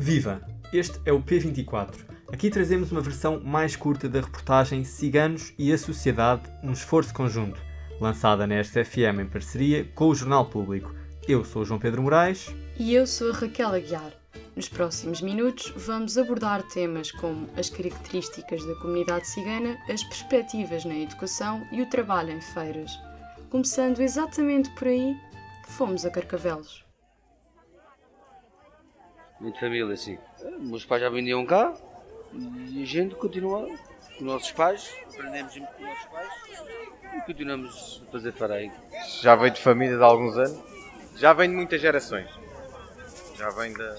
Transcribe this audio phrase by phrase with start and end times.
[0.00, 0.40] Viva!
[0.72, 2.06] Este é o P24.
[2.32, 7.60] Aqui trazemos uma versão mais curta da reportagem Ciganos e a Sociedade, um esforço conjunto,
[8.00, 10.94] lançada na SFM em parceria com o Jornal Público.
[11.26, 12.46] Eu sou o João Pedro Moraes.
[12.78, 14.12] E eu sou a Raquel Aguiar.
[14.54, 20.96] Nos próximos minutos vamos abordar temas como as características da comunidade cigana, as perspectivas na
[20.96, 22.92] educação e o trabalho em feiras.
[23.50, 25.16] Começando exatamente por aí,
[25.66, 26.87] fomos a Carcavelos.
[29.40, 30.18] Muita família, sim.
[30.58, 31.74] Meus pais já vendiam cá
[32.32, 36.32] e a gente continua com os nossos pais, aprendemos muito com os nossos pais
[37.16, 38.72] e continuamos a fazer farei.
[39.22, 40.58] Já vem de família de alguns anos,
[41.16, 42.28] já vem de muitas gerações.
[43.36, 43.96] Já vem da,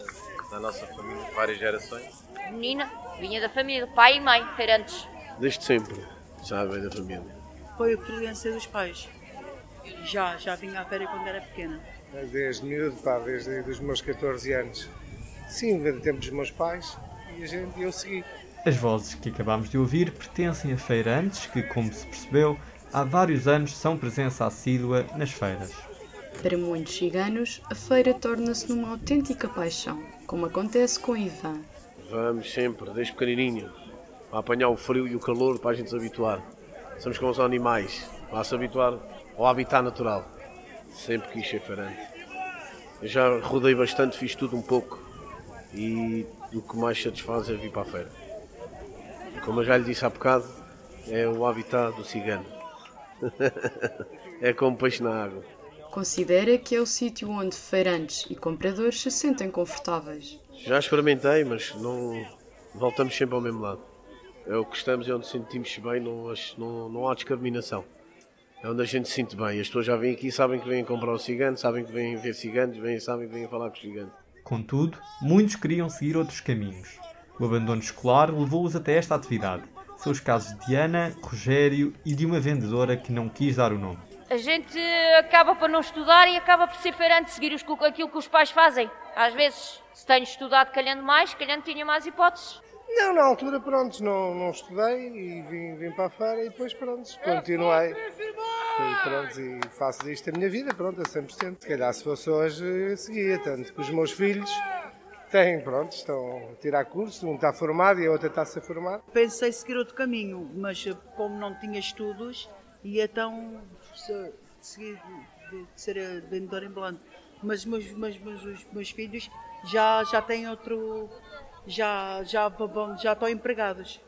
[0.51, 2.25] da nossa família de várias gerações.
[2.51, 5.07] Menina, vinha da família, pai e mãe, feirantes.
[5.39, 6.03] Desde sempre,
[6.43, 7.23] já vem da família.
[7.77, 9.07] Foi a influência dos pais.
[10.03, 11.79] Já, já vinha à feira quando era pequena.
[12.29, 14.89] Desde miúdo, pá, desde os meus 14 anos.
[15.49, 16.95] Sim, do tempo dos meus pais
[17.37, 18.23] e a gente, eu segui.
[18.65, 22.57] As vozes que acabámos de ouvir pertencem a feirantes que, como se percebeu,
[22.93, 25.73] há vários anos são presença assídua nas feiras.
[26.41, 31.61] Para muitos ciganos, a feira torna-se numa autêntica paixão, como acontece com Ivan.
[32.11, 33.71] Vamos sempre, desde pequenininho,
[34.29, 36.41] para apanhar o frio e o calor para a gente se habituar.
[36.99, 38.99] Somos como os animais, para se habituar
[39.37, 40.29] ao habitat natural.
[40.91, 41.97] Sempre quis ser feirante.
[43.01, 45.08] Eu já rodei bastante, fiz tudo um pouco
[45.73, 48.11] e o que mais satisfaz é vir para a feira.
[49.45, 50.45] Como eu já lhe disse há bocado,
[51.07, 52.45] é o habitat do cigano.
[54.41, 55.43] é como peixe na água.
[55.91, 60.39] Considera que é o sítio onde feirantes e compradores se sentem confortáveis.
[60.53, 62.25] Já experimentei, mas não
[62.75, 63.81] voltamos sempre ao mesmo lado.
[64.45, 67.83] É o que estamos, é onde sentimos bem, não, não, não há discriminação.
[68.61, 69.59] É onde a gente se sente bem.
[69.59, 72.33] As pessoas já vêm aqui, sabem que vêm comprar o cigano, sabem que vêm ver
[72.33, 74.11] ciganos, vêm, sabem que vêm falar com os ciganos.
[74.49, 76.99] Contudo, muitos queriam seguir outros caminhos.
[77.39, 79.61] O abandono escolar levou-os até esta atividade.
[79.97, 83.77] São os casos de Ana, Rogério e de uma vendedora que não quis dar o
[83.77, 83.99] nome.
[84.27, 84.75] A gente
[85.19, 88.49] acaba por não estudar e acaba por ser feirante, seguir os, aquilo que os pais
[88.49, 88.89] fazem.
[89.15, 92.59] Às vezes, se tenho estudado calhando mais, calhando tinha mais hipóteses.
[92.89, 96.73] Não, na altura, pronto, não, não estudei e vim, vim para a feira e depois,
[96.73, 97.93] pronto, continuei.
[98.79, 101.57] E pronto, e faço a minha vida, pronto, a 100%.
[101.59, 104.49] Se calhar se fosse hoje, seguia, tanto que os meus filhos
[105.29, 108.61] têm, pronto, estão a tirar curso, um está formado e a outra está a ser
[108.61, 109.03] formada.
[109.13, 110.85] Pensei seguir outro caminho, mas
[111.15, 112.49] como não tinha estudos,
[112.83, 113.61] ia então
[114.61, 114.99] seguir
[115.51, 117.01] de ser vendedor ambulante.
[117.41, 119.29] Mas meus, meus, meus, meus filhos
[119.65, 121.09] já, já têm outro
[121.65, 122.51] já, já,
[122.97, 124.01] já estão empregados.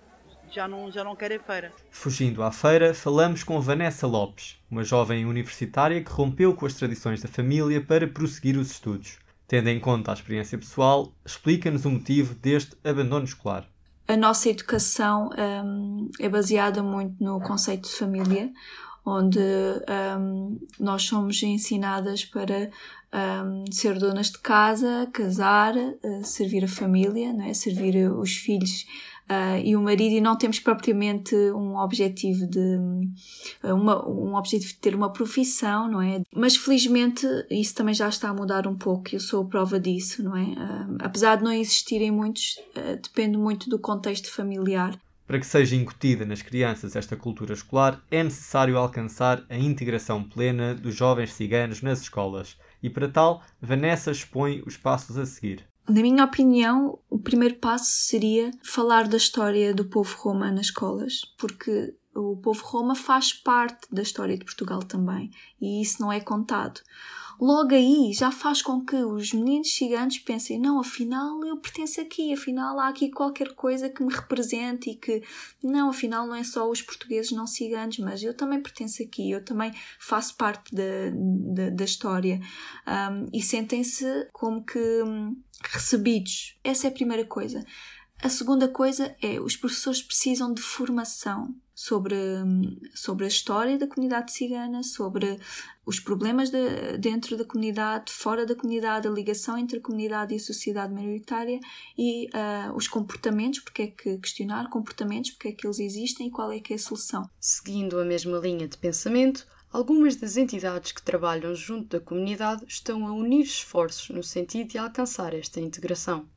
[0.51, 1.71] Já não, já não querem feira.
[1.89, 7.21] Fugindo à feira, falamos com Vanessa Lopes, uma jovem universitária que rompeu com as tradições
[7.21, 9.17] da família para prosseguir os estudos.
[9.47, 13.65] Tendo em conta a experiência pessoal, explica-nos o motivo deste abandono escolar.
[14.07, 15.29] A nossa educação
[15.65, 18.51] um, é baseada muito no conceito de família,
[19.05, 22.69] onde um, nós somos ensinadas para
[23.45, 27.53] um, ser donas de casa, casar, uh, servir a família, não é?
[27.53, 28.85] servir os filhos
[29.31, 32.77] uh, e o marido, e não temos propriamente um objetivo de
[33.63, 36.21] uh, uma, um objetivo de ter uma profissão, não é?
[36.35, 40.35] Mas felizmente isso também já está a mudar um pouco, eu sou prova disso, não
[40.35, 40.55] é?
[40.99, 42.55] apesar de não existirem muitos,
[43.01, 44.97] depende muito do contexto familiar.
[45.31, 50.75] Para que seja incutida nas crianças esta cultura escolar, é necessário alcançar a integração plena
[50.75, 55.70] dos jovens ciganos nas escolas e, para tal, Vanessa expõe os passos a seguir.
[55.87, 61.25] Na minha opinião, o primeiro passo seria falar da história do povo roma nas escolas,
[61.37, 66.19] porque o povo roma faz parte da história de Portugal também e isso não é
[66.19, 66.81] contado
[67.41, 72.31] logo aí já faz com que os meninos ciganos pensem: não, afinal eu pertenço aqui,
[72.31, 75.23] afinal há aqui qualquer coisa que me represente e que,
[75.63, 79.43] não, afinal não é só os portugueses não ciganos, mas eu também pertenço aqui, eu
[79.43, 82.39] também faço parte da, da, da história.
[82.87, 86.55] Um, e sentem-se como que hum, recebidos.
[86.63, 87.65] Essa é a primeira coisa.
[88.23, 92.15] A segunda coisa é os professores precisam de formação sobre,
[92.93, 95.39] sobre a história da comunidade cigana, sobre
[95.83, 100.37] os problemas de, dentro da comunidade, fora da comunidade, a ligação entre a comunidade e
[100.37, 101.59] a sociedade maioritária
[101.97, 106.31] e uh, os comportamentos, porque é que questionar comportamentos, porque é que eles existem e
[106.31, 107.27] qual é que é a solução.
[107.39, 113.07] Seguindo a mesma linha de pensamento, algumas das entidades que trabalham junto da comunidade estão
[113.07, 116.29] a unir esforços no sentido de alcançar esta integração.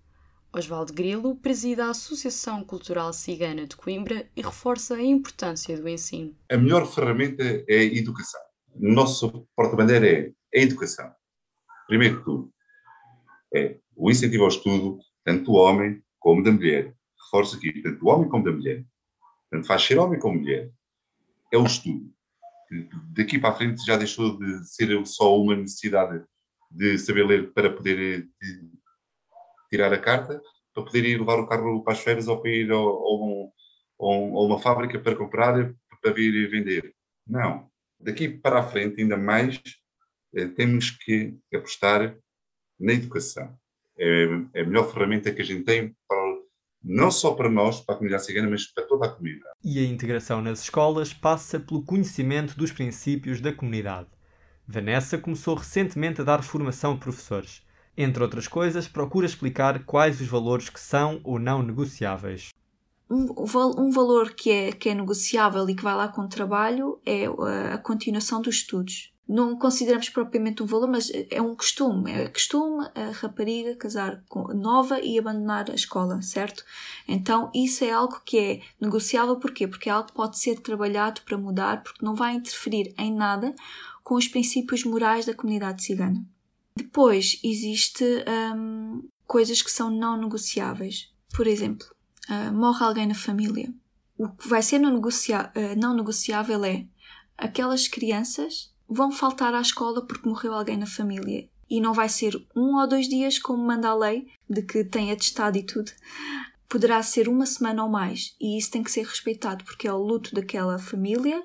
[0.57, 6.33] Osvaldo Grilo preside a Associação Cultural Cigana de Coimbra e reforça a importância do ensino.
[6.49, 8.41] A melhor ferramenta é a educação.
[8.73, 11.13] O nosso porta-bandeira é a educação.
[11.89, 12.53] Primeiro que tudo,
[13.53, 16.95] é o incentivo ao estudo, tanto do homem como da mulher.
[17.25, 18.85] Reforço aqui, tanto do homem como da mulher.
[19.51, 20.71] Tanto faz ser homem como mulher.
[21.53, 22.15] É o estudo.
[23.13, 26.25] Daqui para a frente já deixou de ser só uma necessidade
[26.71, 28.84] de saber ler para poder eh,
[29.75, 30.41] tirar a carta,
[30.73, 33.51] para poder ir levar o carro para as feiras ou para ir a, um,
[34.01, 36.95] a uma fábrica para comprar, para vir vender.
[37.27, 37.69] Não.
[37.99, 39.61] Daqui para a frente, ainda mais,
[40.35, 42.17] eh, temos que apostar
[42.79, 43.57] na educação.
[43.99, 46.19] É, é a melhor ferramenta que a gente tem para,
[46.83, 49.55] não só para nós, para a comunidade cigana, mas para toda a comunidade.
[49.65, 54.09] E a integração nas escolas passa pelo conhecimento dos princípios da comunidade.
[54.67, 57.64] Vanessa começou recentemente a dar formação a professores.
[57.97, 62.49] Entre outras coisas, procura explicar quais os valores que são ou não negociáveis.
[63.09, 63.35] Um,
[63.79, 67.27] um, valor que é, que é negociável e que vai lá com o trabalho é
[67.73, 69.13] a continuação dos estudos.
[69.27, 72.13] Não consideramos propriamente um valor, mas é um costume.
[72.13, 76.65] É costume a rapariga casar com, nova e abandonar a escola, certo?
[77.09, 79.67] Então isso é algo que é negociável, porquê?
[79.67, 83.55] Porque é algo que pode ser trabalhado para mudar, porque não vai interferir em nada
[84.03, 86.23] com os princípios morais da comunidade cigana.
[86.77, 88.05] Depois existe
[88.57, 91.13] hum, coisas que são não negociáveis.
[91.33, 91.87] Por exemplo,
[92.29, 93.73] uh, morre alguém na família.
[94.19, 96.87] O que vai ser não, negocia uh, não negociável é
[97.37, 101.49] aquelas crianças vão faltar à escola porque morreu alguém na família.
[101.69, 105.11] E não vai ser um ou dois dias, como manda a lei, de que tem
[105.11, 105.91] atestado e tudo.
[106.69, 108.37] Poderá ser uma semana ou mais.
[108.41, 111.43] E isso tem que ser respeitado, porque é o luto daquela família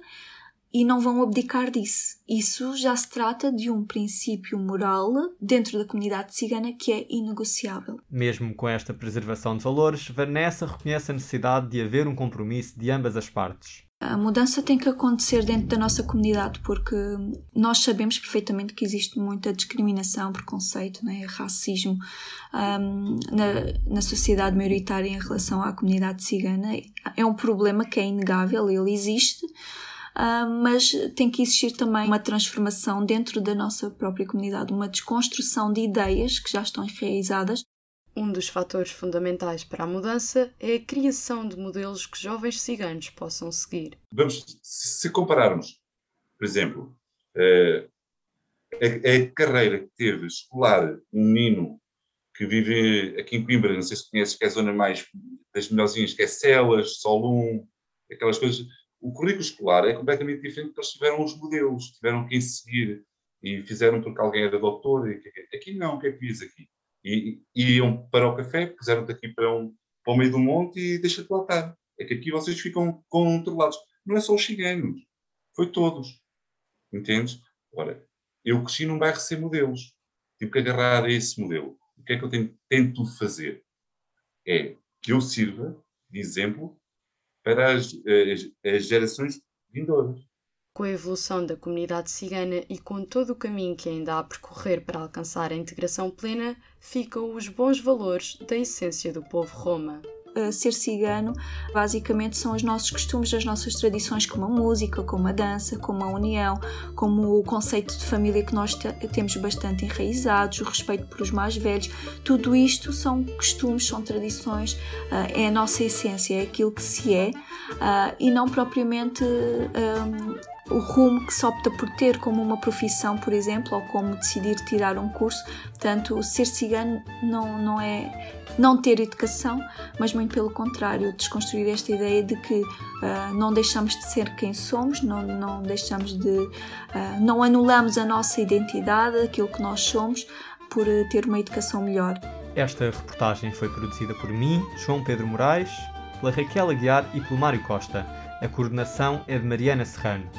[0.73, 2.17] e não vão abdicar disso.
[2.27, 5.11] Isso já se trata de um princípio moral
[5.41, 7.99] dentro da comunidade cigana que é inegociável.
[8.09, 12.91] Mesmo com esta preservação de valores, Vanessa reconhece a necessidade de haver um compromisso de
[12.91, 13.89] ambas as partes.
[14.01, 16.95] A mudança tem que acontecer dentro da nossa comunidade porque
[17.53, 21.97] nós sabemos perfeitamente que existe muita discriminação, preconceito, né, racismo
[22.53, 26.77] um, na, na sociedade maioritária em relação à comunidade cigana.
[27.17, 29.45] É um problema que é inegável, ele existe
[30.15, 35.71] uh, mas tem que existir também uma transformação dentro da nossa própria comunidade, uma desconstrução
[35.71, 37.63] de ideias que já estão enraizadas.
[38.15, 43.09] Um dos fatores fundamentais para a mudança é a criação de modelos que jovens ciganos
[43.09, 43.97] possam seguir.
[44.11, 45.79] Vamos, se compararmos,
[46.37, 46.97] por exemplo,
[47.37, 47.89] uh,
[48.75, 51.79] a, a, carreira que teve escolar um menino
[52.35, 55.05] que vive aqui em Coimbra, não sei se conheces, que é a zona mais
[55.53, 57.67] das melhorzinhas, que é Celas, Solum,
[58.11, 58.65] aquelas coisas,
[59.01, 63.05] o currículo escolar é completamente diferente porque eles tiveram os modelos, tiveram quem seguir
[63.41, 65.09] e fizeram porque alguém era doutor.
[65.09, 65.21] E,
[65.55, 66.69] aqui não, o que é que diz aqui?
[67.03, 69.73] E, e iam para o café, puseram-te aqui para, um,
[70.03, 71.77] para o meio do monte e deixa-te lá estar.
[71.97, 73.77] É que aqui vocês ficam controlados.
[74.05, 75.01] Não é só os chiganos,
[75.55, 76.21] foi todos.
[76.91, 77.41] Entendes?
[77.71, 78.05] Ora,
[78.43, 79.93] eu cresci num bairro sem modelos.
[80.37, 81.77] Tive que agarrar a esse modelo.
[81.97, 83.63] O que é que eu tento, tento fazer?
[84.47, 86.78] É que eu sirva de exemplo
[87.55, 89.41] para as, as, as gerações
[89.71, 90.19] vindouras.
[90.73, 94.23] Com a evolução da comunidade cigana e com todo o caminho que ainda há a
[94.23, 100.01] percorrer para alcançar a integração plena, ficam os bons valores da essência do povo Roma
[100.51, 101.33] ser cigano
[101.73, 106.03] basicamente são os nossos costumes, as nossas tradições, como a música, como a dança, como
[106.03, 106.59] a união,
[106.95, 108.73] como o conceito de família que nós
[109.11, 111.89] temos bastante enraizados, o respeito por os mais velhos.
[112.23, 117.13] Tudo isto são costumes, são tradições, uh, é a nossa essência, é aquilo que se
[117.13, 119.23] é uh, e não propriamente.
[120.69, 124.55] O rumo que se opta por ter como uma profissão, por exemplo, ou como decidir
[124.65, 125.43] tirar um curso.
[125.69, 129.63] Portanto, ser cigano não, não é não ter educação,
[129.99, 134.53] mas muito pelo contrário, desconstruir esta ideia de que uh, não deixamos de ser quem
[134.53, 136.29] somos, não, não deixamos de.
[136.29, 136.49] Uh,
[137.21, 140.27] não anulamos a nossa identidade, aquilo que nós somos,
[140.69, 142.19] por uh, ter uma educação melhor.
[142.55, 145.71] Esta reportagem foi produzida por mim, João Pedro Moraes,
[146.19, 148.05] pela Raquel Aguiar e pelo Mário Costa.
[148.41, 150.29] A coordenação é de Mariana Serrano.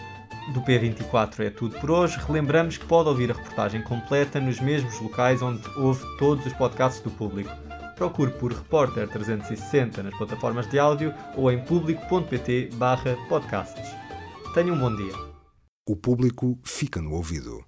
[0.53, 2.19] Do P24 é tudo por hoje.
[2.27, 7.03] Relembramos que pode ouvir a reportagem completa nos mesmos locais onde houve todos os podcasts
[7.03, 7.51] do público
[8.01, 12.71] procure por Repórter 360 nas plataformas de áudio ou em público.pt
[13.29, 13.95] podcasts.
[14.55, 15.13] Tenha um bom dia.
[15.87, 17.63] O público fica no ouvido.